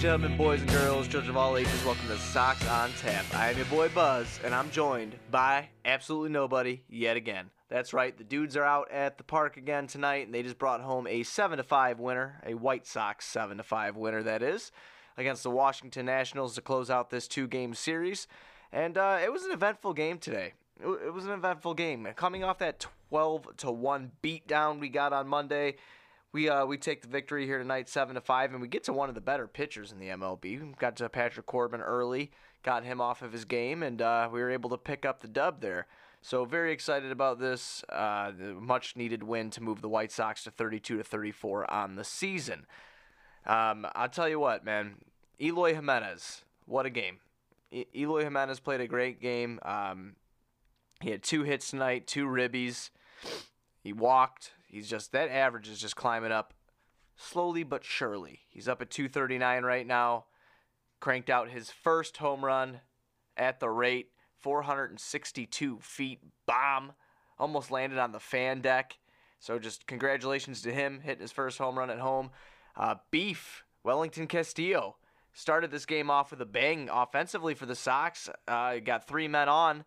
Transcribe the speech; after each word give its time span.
Gentlemen, 0.00 0.34
boys 0.38 0.62
and 0.62 0.70
girls, 0.70 1.08
children 1.08 1.28
of 1.28 1.36
all 1.36 1.58
ages, 1.58 1.84
welcome 1.84 2.08
to 2.08 2.16
Sox 2.16 2.66
on 2.68 2.90
Tap. 3.02 3.22
I 3.34 3.50
am 3.50 3.56
your 3.58 3.66
boy 3.66 3.90
Buzz, 3.90 4.40
and 4.42 4.54
I'm 4.54 4.70
joined 4.70 5.14
by 5.30 5.68
absolutely 5.84 6.30
nobody 6.30 6.80
yet 6.88 7.18
again. 7.18 7.50
That's 7.68 7.92
right, 7.92 8.16
the 8.16 8.24
dudes 8.24 8.56
are 8.56 8.64
out 8.64 8.90
at 8.90 9.18
the 9.18 9.24
park 9.24 9.58
again 9.58 9.86
tonight, 9.86 10.24
and 10.24 10.34
they 10.34 10.42
just 10.42 10.58
brought 10.58 10.80
home 10.80 11.06
a 11.06 11.22
7 11.22 11.58
to 11.58 11.62
5 11.62 12.00
winner, 12.00 12.40
a 12.46 12.54
White 12.54 12.86
Sox 12.86 13.26
7 13.26 13.58
to 13.58 13.62
5 13.62 13.96
winner, 13.96 14.22
that 14.22 14.42
is, 14.42 14.72
against 15.18 15.42
the 15.42 15.50
Washington 15.50 16.06
Nationals 16.06 16.54
to 16.54 16.62
close 16.62 16.88
out 16.88 17.10
this 17.10 17.28
two 17.28 17.46
game 17.46 17.74
series. 17.74 18.26
And 18.72 18.96
uh, 18.96 19.18
it 19.22 19.30
was 19.30 19.44
an 19.44 19.52
eventful 19.52 19.92
game 19.92 20.16
today. 20.16 20.54
It, 20.82 20.88
it 21.08 21.12
was 21.12 21.26
an 21.26 21.32
eventful 21.32 21.74
game. 21.74 22.08
Coming 22.16 22.42
off 22.42 22.56
that 22.60 22.86
12 23.10 23.54
to 23.58 23.70
1 23.70 24.12
beatdown 24.22 24.80
we 24.80 24.88
got 24.88 25.12
on 25.12 25.28
Monday, 25.28 25.76
we 26.32 26.48
uh, 26.48 26.64
we 26.64 26.78
take 26.78 27.02
the 27.02 27.08
victory 27.08 27.46
here 27.46 27.58
tonight, 27.58 27.88
seven 27.88 28.14
to 28.14 28.20
five, 28.20 28.52
and 28.52 28.60
we 28.60 28.68
get 28.68 28.84
to 28.84 28.92
one 28.92 29.08
of 29.08 29.14
the 29.14 29.20
better 29.20 29.46
pitchers 29.46 29.92
in 29.92 29.98
the 29.98 30.08
MLB. 30.08 30.76
Got 30.78 30.96
to 30.96 31.08
Patrick 31.08 31.46
Corbin 31.46 31.80
early, 31.80 32.30
got 32.62 32.84
him 32.84 33.00
off 33.00 33.22
of 33.22 33.32
his 33.32 33.44
game, 33.44 33.82
and 33.82 34.00
uh, 34.00 34.28
we 34.32 34.40
were 34.40 34.50
able 34.50 34.70
to 34.70 34.78
pick 34.78 35.04
up 35.04 35.20
the 35.20 35.28
dub 35.28 35.60
there. 35.60 35.86
So 36.22 36.44
very 36.44 36.72
excited 36.72 37.10
about 37.10 37.40
this 37.40 37.82
uh, 37.88 38.32
much 38.60 38.94
needed 38.94 39.22
win 39.22 39.50
to 39.50 39.62
move 39.62 39.80
the 39.80 39.88
White 39.88 40.12
Sox 40.12 40.44
to 40.44 40.50
32 40.50 40.98
to 40.98 41.02
34 41.02 41.72
on 41.72 41.96
the 41.96 42.04
season. 42.04 42.66
Um, 43.46 43.86
I'll 43.94 44.08
tell 44.10 44.28
you 44.28 44.38
what, 44.38 44.64
man, 44.64 44.96
Eloy 45.40 45.74
Jimenez, 45.74 46.42
what 46.66 46.84
a 46.84 46.90
game! 46.90 47.18
E- 47.72 47.86
Eloy 47.96 48.24
Jimenez 48.24 48.60
played 48.60 48.82
a 48.82 48.86
great 48.86 49.20
game. 49.20 49.58
Um, 49.62 50.16
he 51.00 51.10
had 51.10 51.22
two 51.22 51.42
hits 51.42 51.70
tonight, 51.70 52.06
two 52.06 52.26
ribbies. 52.26 52.90
He 53.82 53.92
walked. 53.94 54.52
He's 54.70 54.88
just 54.88 55.12
that 55.12 55.30
average 55.30 55.68
is 55.68 55.80
just 55.80 55.96
climbing 55.96 56.32
up 56.32 56.54
slowly 57.16 57.64
but 57.64 57.84
surely. 57.84 58.40
He's 58.48 58.68
up 58.68 58.80
at 58.80 58.90
239 58.90 59.64
right 59.64 59.86
now. 59.86 60.26
Cranked 61.00 61.30
out 61.30 61.50
his 61.50 61.70
first 61.70 62.18
home 62.18 62.44
run 62.44 62.80
at 63.36 63.58
the 63.58 63.68
rate 63.68 64.10
462 64.38 65.78
feet 65.80 66.20
bomb. 66.46 66.92
Almost 67.38 67.70
landed 67.70 67.98
on 67.98 68.12
the 68.12 68.20
fan 68.20 68.60
deck. 68.60 68.98
So 69.40 69.58
just 69.58 69.86
congratulations 69.86 70.62
to 70.62 70.72
him 70.72 71.00
hitting 71.00 71.22
his 71.22 71.32
first 71.32 71.58
home 71.58 71.78
run 71.78 71.90
at 71.90 71.98
home. 71.98 72.30
Uh, 72.76 72.96
Beef 73.10 73.64
Wellington 73.82 74.26
Castillo 74.26 74.96
started 75.32 75.70
this 75.70 75.86
game 75.86 76.10
off 76.10 76.30
with 76.30 76.40
a 76.40 76.46
bang 76.46 76.88
offensively 76.92 77.54
for 77.54 77.66
the 77.66 77.74
Sox. 77.74 78.28
Uh, 78.46 78.76
got 78.76 79.08
three 79.08 79.26
men 79.26 79.48
on 79.48 79.84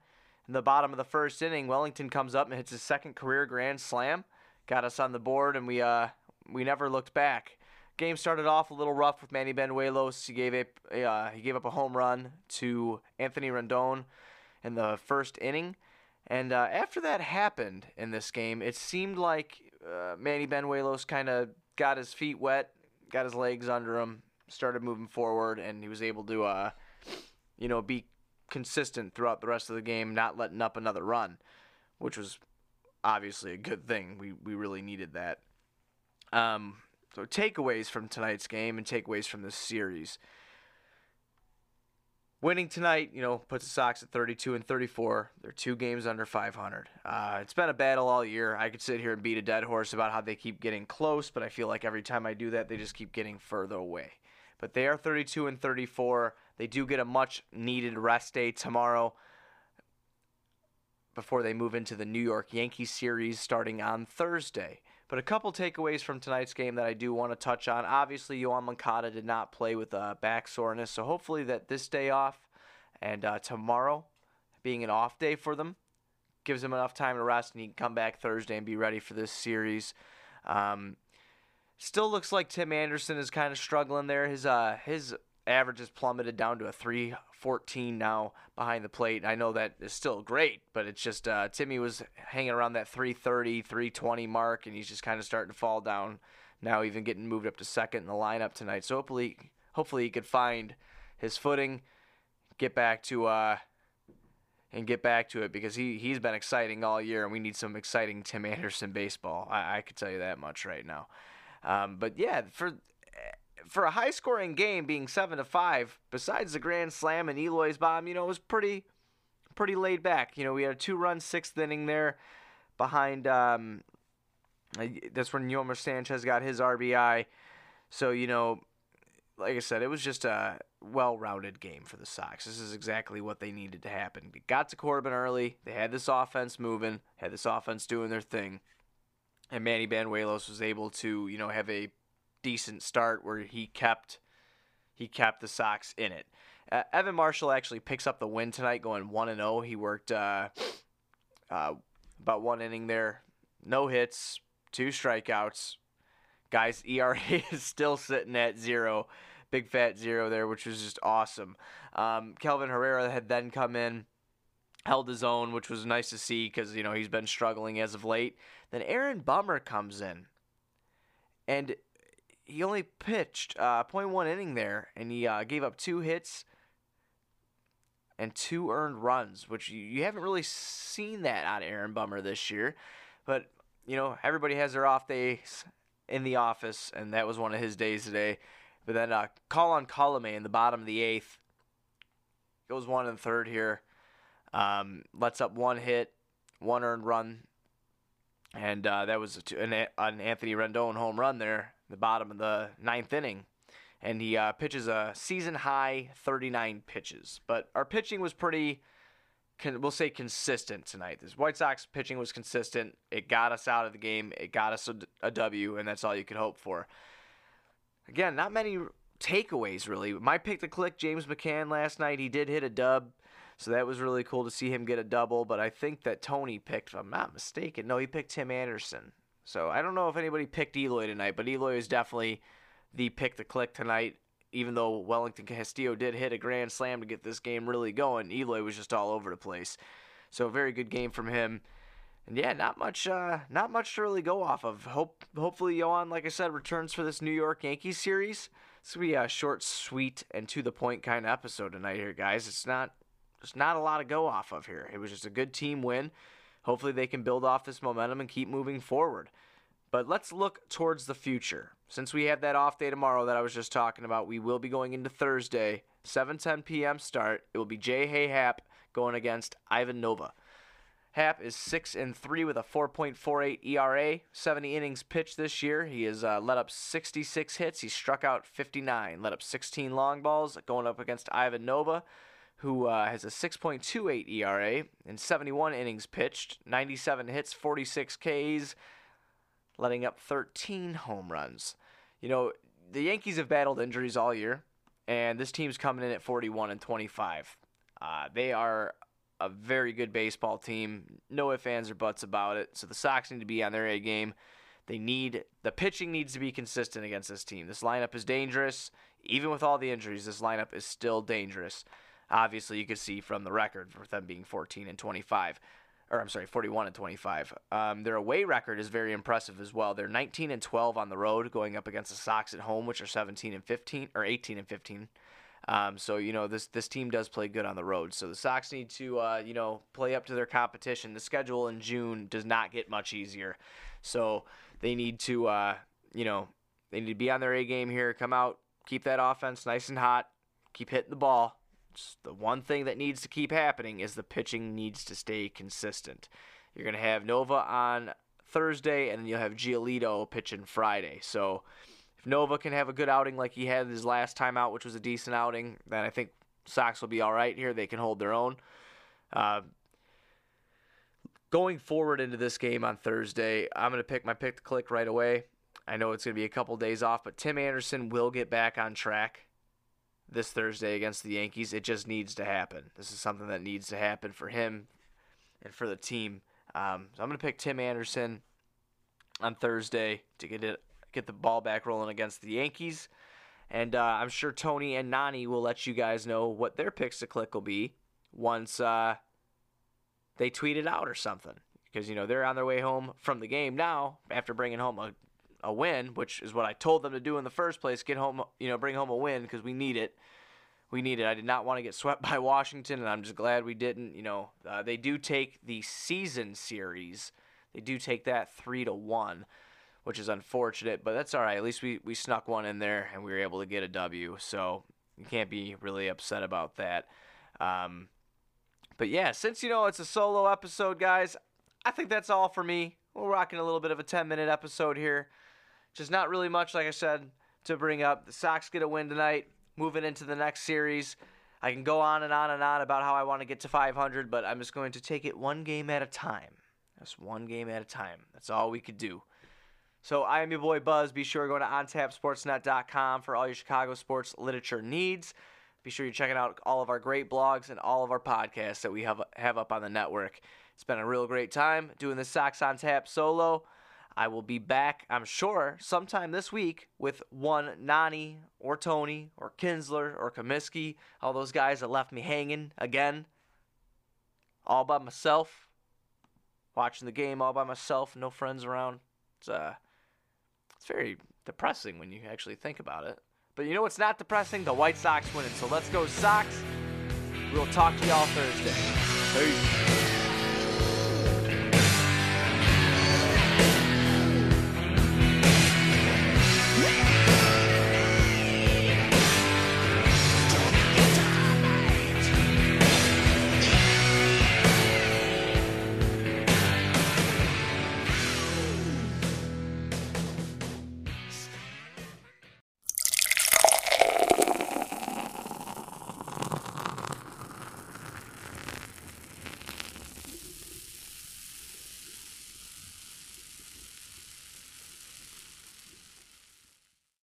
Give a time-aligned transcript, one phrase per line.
[0.47, 1.67] in the bottom of the first inning.
[1.67, 4.25] Wellington comes up and hits his second career grand slam
[4.67, 6.07] got us on the board, and we uh
[6.51, 7.57] we never looked back.
[7.97, 10.25] Game started off a little rough with Manny Banuelos.
[10.25, 14.05] He gave a uh, he gave up a home run to Anthony Rendon
[14.63, 15.75] in the first inning,
[16.27, 21.29] and uh, after that happened in this game, it seemed like uh, Manny Banuelos kind
[21.29, 22.71] of got his feet wet,
[23.11, 26.71] got his legs under him, started moving forward, and he was able to uh,
[27.57, 28.05] you know be
[28.49, 31.37] consistent throughout the rest of the game, not letting up another run,
[31.97, 32.39] which was
[33.03, 34.17] obviously a good thing.
[34.19, 35.39] We we really needed that.
[36.31, 36.77] Um,
[37.15, 40.17] so takeaways from tonight's game and takeaways from this series.
[42.41, 45.31] Winning tonight, you know, puts the Sox at 32 and 34.
[45.41, 46.89] They're two games under 500.
[47.05, 48.57] Uh, it's been a battle all year.
[48.57, 51.29] I could sit here and beat a dead horse about how they keep getting close,
[51.29, 54.11] but I feel like every time I do that, they just keep getting further away.
[54.59, 56.35] But they are 32 and 34.
[56.57, 59.13] They do get a much needed rest day tomorrow
[61.15, 64.81] before they move into the New York Yankees series starting on Thursday.
[65.07, 67.85] But a couple takeaways from tonight's game that I do want to touch on.
[67.85, 72.09] Obviously, Yoan Moncada did not play with a back soreness, so hopefully that this day
[72.09, 72.39] off
[73.01, 74.05] and uh, tomorrow
[74.63, 75.75] being an off day for them
[76.43, 78.99] gives him enough time to rest and he can come back Thursday and be ready
[78.99, 79.93] for this series.
[80.45, 80.95] Um,
[81.77, 84.27] still looks like Tim Anderson is kind of struggling there.
[84.27, 85.15] His uh, his
[85.45, 89.25] average has plummeted down to a 314 now behind the plate.
[89.25, 92.87] I know that is still great, but it's just uh, Timmy was hanging around that
[92.87, 96.19] 330, 320 mark, and he's just kind of starting to fall down
[96.61, 98.85] now, even getting moved up to second in the lineup tonight.
[98.85, 99.37] So hopefully,
[99.73, 100.75] hopefully he could find
[101.17, 101.81] his footing,
[102.57, 103.57] get back to uh,
[104.71, 107.55] and get back to it because he he's been exciting all year, and we need
[107.55, 109.47] some exciting Tim Anderson baseball.
[109.51, 111.07] I, I could tell you that much right now.
[111.63, 112.73] Um, but yeah, for
[113.67, 117.77] for a high scoring game being seven to five, besides the grand slam and Eloy's
[117.77, 118.83] bomb, you know, it was pretty
[119.55, 120.37] pretty laid back.
[120.37, 122.17] You know, we had a two run sixth inning there
[122.77, 123.81] behind um,
[125.13, 127.25] that's when Yolmer Sanchez got his RBI.
[127.89, 128.61] So, you know,
[129.37, 132.45] like I said, it was just a well rounded game for the Sox.
[132.45, 134.31] This is exactly what they needed to happen.
[134.33, 138.21] They got to Corbin early, they had this offense moving, had this offense doing their
[138.21, 138.59] thing.
[139.51, 141.89] And Manny Banuelos was able to, you know, have a
[142.43, 144.19] decent start where he kept
[144.93, 146.27] he kept the Sox in it.
[146.71, 149.57] Uh, Evan Marshall actually picks up the win tonight, going one and zero.
[149.57, 149.61] Oh.
[149.61, 150.49] He worked uh,
[151.49, 151.73] uh,
[152.21, 153.21] about one inning there,
[153.65, 154.39] no hits,
[154.71, 155.75] two strikeouts.
[156.51, 157.17] Guys, ERA
[157.51, 159.07] is still sitting at zero,
[159.51, 161.55] big fat zero there, which was just awesome.
[161.95, 164.05] Um, Kelvin Herrera had then come in,
[164.85, 167.93] held his own, which was nice to see because you know he's been struggling as
[167.93, 168.37] of late.
[168.71, 170.27] Then Aaron Bummer comes in,
[171.47, 171.75] and
[172.45, 176.45] he only pitched uh, 0.1 inning there, and he uh, gave up two hits
[178.19, 182.21] and two earned runs, which you, you haven't really seen that out of Aaron Bummer
[182.21, 182.75] this year.
[183.25, 183.45] But
[183.85, 185.65] you know, everybody has their off days
[186.07, 188.37] in the office, and that was one of his days today.
[188.85, 191.39] But then uh, on Colomé in the bottom of the eighth
[192.69, 193.81] goes one and third here,
[194.53, 196.11] um, lets up one hit,
[196.59, 197.39] one earned run,
[198.53, 202.69] and uh, that was an, an Anthony Rendon home run there the bottom of the
[202.81, 203.45] ninth inning.
[204.01, 207.39] And he uh, pitches a season high 39 pitches.
[207.47, 208.81] But our pitching was pretty,
[209.63, 211.19] we'll say, consistent tonight.
[211.21, 212.97] This White Sox pitching was consistent.
[213.11, 216.03] It got us out of the game, it got us a, a W, and that's
[216.03, 216.87] all you could hope for.
[218.09, 218.77] Again, not many
[219.19, 220.13] takeaways really.
[220.13, 222.19] My pick to click James McCann last night.
[222.19, 223.11] He did hit a dub.
[223.57, 225.45] So that was really cool to see him get a double.
[225.45, 229.13] But I think that Tony picked, if I'm not mistaken, no, he picked Tim Anderson.
[229.45, 232.41] So I don't know if anybody picked Eloy tonight, but Eloy is definitely
[232.93, 234.15] the pick to click tonight.
[234.51, 238.31] Even though Wellington Castillo did hit a grand slam to get this game really going,
[238.31, 239.77] Eloy was just all over the place.
[240.29, 241.61] So a very good game from him.
[242.27, 244.85] And yeah, not much, uh, not much to really go off of.
[244.85, 248.49] Hope, hopefully, Yoan, like I said, returns for this New York Yankees series.
[248.81, 252.13] This will be a short, sweet, and to the point kind of episode tonight here,
[252.13, 252.47] guys.
[252.47, 252.91] It's not,
[253.41, 254.89] it's not a lot to go off of here.
[254.93, 256.11] It was just a good team win.
[256.63, 259.29] Hopefully, they can build off this momentum and keep moving forward.
[259.91, 261.73] But let's look towards the future.
[261.87, 264.57] Since we have that off day tomorrow that I was just talking about, we will
[264.57, 266.97] be going into Thursday, 7:10 p.m.
[266.97, 267.43] start.
[267.53, 268.27] It will be J.A.
[268.29, 268.61] Happ
[268.93, 270.33] going against Ivan Nova.
[271.13, 274.19] Happ is six and three with a 4.48 ERA.
[274.31, 275.85] 70 innings pitched this year.
[275.85, 277.81] He has uh, let up 66 hits.
[277.81, 279.21] He struck out 59.
[279.21, 280.57] Let up 16 long balls.
[280.65, 282.01] Going up against Ivan Nova,
[282.63, 286.59] who uh, has a 6.28 ERA and 71 innings pitched.
[286.65, 288.75] 97 hits, 46 Ks,
[289.77, 291.75] letting up 13 home runs.
[292.21, 292.53] You know
[292.89, 294.63] the Yankees have battled injuries all year,
[295.09, 297.57] and this team's coming in at 41 and 25.
[298.01, 298.93] Uh, they are
[299.41, 301.19] a very good baseball team.
[301.29, 302.69] No ifs, ands, or buts about it.
[302.77, 304.33] So the Sox need to be on their A game.
[304.87, 307.67] They need the pitching needs to be consistent against this team.
[307.67, 308.89] This lineup is dangerous.
[309.25, 311.83] Even with all the injuries, this lineup is still dangerous.
[312.29, 315.59] Obviously, you could see from the record for them being 14 and 25,
[316.09, 317.53] or I'm sorry, 41 and 25.
[317.71, 319.93] Um, their away record is very impressive as well.
[319.93, 323.01] They're 19 and 12 on the road, going up against the Sox at home, which
[323.01, 325.07] are 17 and 15 or 18 and 15.
[325.67, 328.13] Um, so you know this this team does play good on the road.
[328.13, 331.13] So the Sox need to uh, you know play up to their competition.
[331.13, 333.57] The schedule in June does not get much easier,
[334.01, 334.43] so
[334.81, 335.75] they need to uh,
[336.13, 336.49] you know
[336.91, 338.13] they need to be on their A game here.
[338.13, 340.27] Come out, keep that offense nice and hot,
[340.73, 341.57] keep hitting the ball.
[342.23, 346.29] The one thing that needs to keep happening is the pitching needs to stay consistent.
[346.75, 348.11] You're gonna have Nova on
[348.45, 351.19] Thursday, and then you'll have Giolito pitching Friday.
[351.21, 351.63] So
[352.19, 354.85] if Nova can have a good outing like he had his last time out, which
[354.85, 356.29] was a decent outing, then I think
[356.65, 357.73] Sox will be all right here.
[357.73, 358.57] They can hold their own.
[359.31, 359.61] Uh,
[361.49, 364.91] going forward into this game on Thursday, I'm going to pick my pick to click
[364.91, 365.45] right away.
[365.87, 368.49] I know it's going to be a couple days off, but Tim Anderson will get
[368.49, 369.45] back on track
[370.33, 371.73] this Thursday against the Yankees.
[371.73, 372.91] It just needs to happen.
[372.97, 374.87] This is something that needs to happen for him
[375.61, 376.41] and for the team.
[376.75, 378.41] Um, so I'm going to pick Tim Anderson
[379.41, 380.81] on Thursday to get it
[381.11, 383.07] get the ball back rolling against the Yankees.
[383.69, 387.19] And uh, I'm sure Tony and Nani will let you guys know what their picks
[387.19, 387.93] to click will be
[388.31, 389.15] once uh,
[390.37, 391.53] they tweet it out or something.
[391.85, 394.97] Because, you know, they're on their way home from the game now after bringing home
[394.97, 395.13] a,
[395.63, 398.17] a win, which is what I told them to do in the first place get
[398.17, 400.15] home, you know, bring home a win because we need it.
[400.91, 401.25] We need it.
[401.25, 404.15] I did not want to get swept by Washington, and I'm just glad we didn't.
[404.15, 407.31] You know, uh, they do take the season series,
[407.73, 409.45] they do take that three to one
[410.03, 411.57] which is unfortunate, but that's all right.
[411.57, 413.87] At least we, we snuck one in there and we were able to get a
[413.87, 414.35] W.
[414.39, 414.83] So
[415.17, 417.07] you can't be really upset about that.
[417.59, 418.09] Um,
[418.97, 421.37] but yeah, since you know it's a solo episode, guys,
[421.85, 422.97] I think that's all for me.
[423.13, 425.27] We're rocking a little bit of a 10 minute episode here.
[425.93, 427.29] Just not really much, like I said,
[427.65, 428.25] to bring up.
[428.25, 429.47] The Sox get a win tonight,
[429.77, 431.15] moving into the next series.
[431.61, 433.69] I can go on and on and on about how I want to get to
[433.69, 436.51] 500, but I'm just going to take it one game at a time.
[436.99, 438.19] Just one game at a time.
[438.33, 439.21] That's all we could do.
[440.01, 441.13] So I am your boy Buzz.
[441.13, 445.33] Be sure to go to ontapsportsnet.com for all your Chicago sports literature needs.
[445.83, 448.81] Be sure you're checking out all of our great blogs and all of our podcasts
[448.81, 450.39] that we have have up on the network.
[450.75, 453.63] It's been a real great time doing the Sox on Tap solo.
[454.15, 459.53] I will be back, I'm sure, sometime this week with one Nani or Tony or
[459.57, 463.25] Kinsler or Comiskey, all those guys that left me hanging again,
[464.65, 465.67] all by myself,
[466.75, 468.99] watching the game all by myself, no friends around.
[469.39, 469.73] It's uh,
[470.75, 473.19] it's very depressing when you actually think about it.
[473.55, 474.63] But you know what's not depressing?
[474.63, 475.51] The White Sox winning.
[475.55, 476.47] So let's go, Sox.
[477.53, 478.73] We'll talk to y'all Thursday.
[479.33, 480.02] Peace.